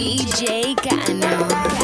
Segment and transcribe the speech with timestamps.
[0.00, 1.79] DJ Cano.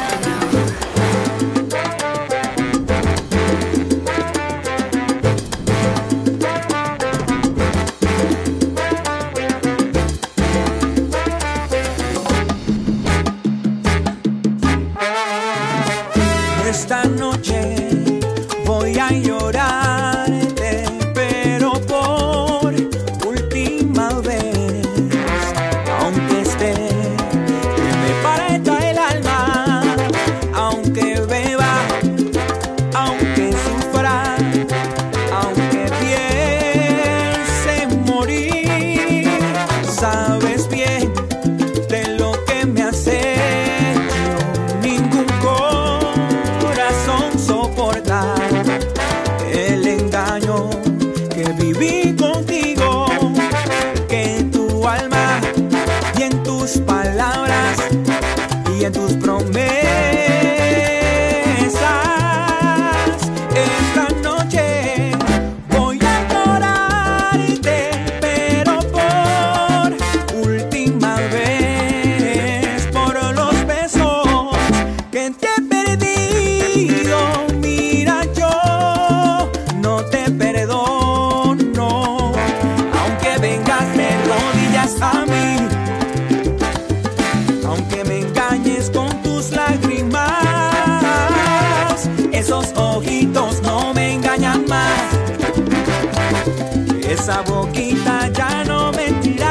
[97.26, 99.50] esa boquita ya no mentirá.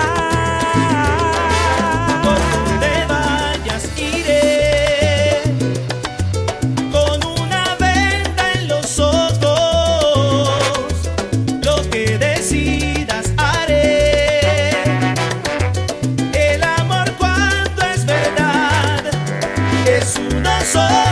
[2.23, 5.41] por Donde vayas iré,
[6.89, 10.49] con una venda en los ojos,
[11.65, 14.71] lo que decidas haré.
[16.31, 19.03] El amor cuando es verdad,
[19.85, 21.04] es una sola.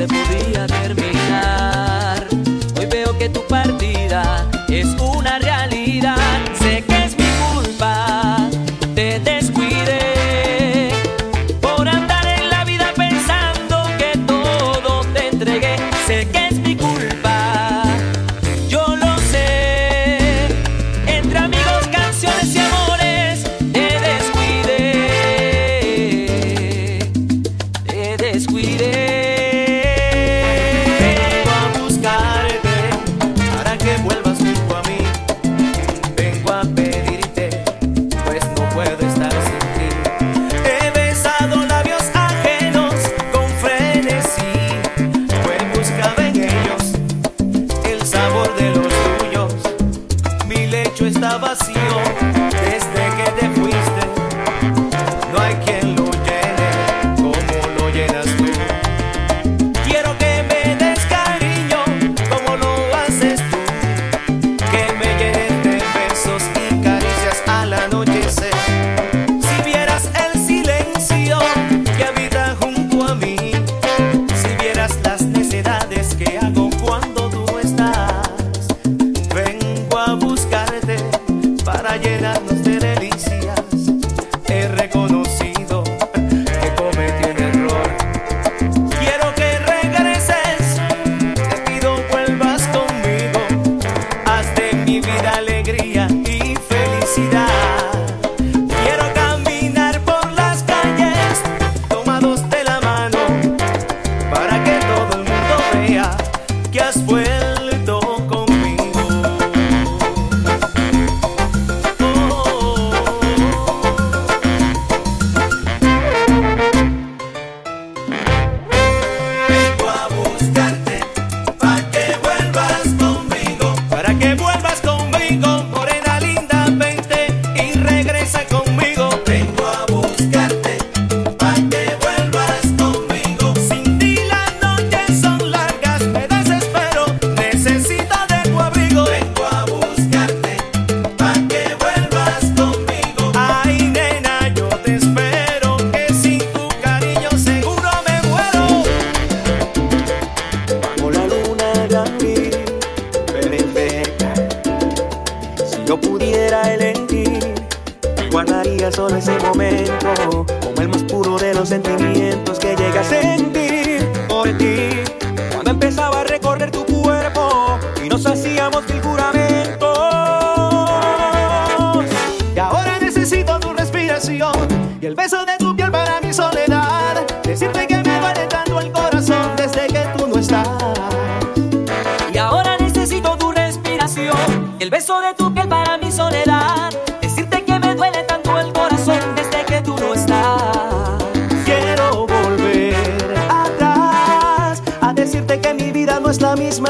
[0.00, 0.69] se podía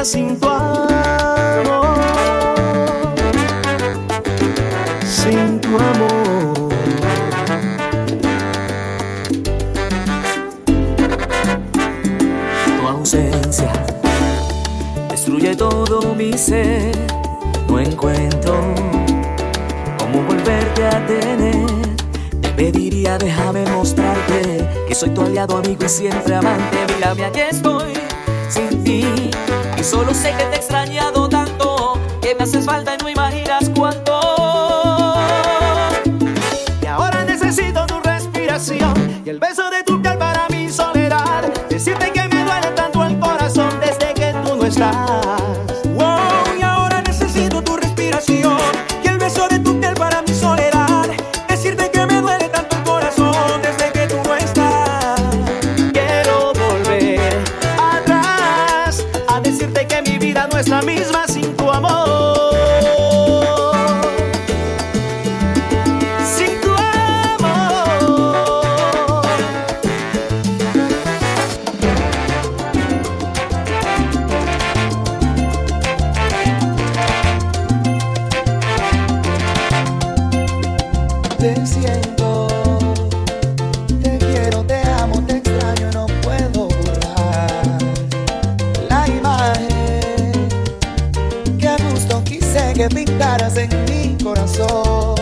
[0.03, 0.87] sin tu amor.
[5.05, 6.69] Sin tu amor.
[12.65, 13.71] Tu ausencia
[15.09, 16.91] destruye todo mi ser.
[17.67, 18.53] No encuentro
[19.97, 21.67] cómo volverte a tener.
[22.55, 26.77] Te diría déjame mostrarte que soy tu aliado, amigo y siempre amante.
[26.95, 27.93] Mírame, aquí estoy
[28.49, 29.31] sin ti.
[29.83, 34.19] Solo sé que te he extrañado tanto, que me haces falta y no imaginas cuánto.
[36.81, 41.51] Y ahora necesito tu respiración y el beso de tu piel para mi soledad.
[41.67, 45.10] Decirte que me duele tanto el corazón desde que tú no estás.
[92.81, 95.20] que pintaras en mi corazón.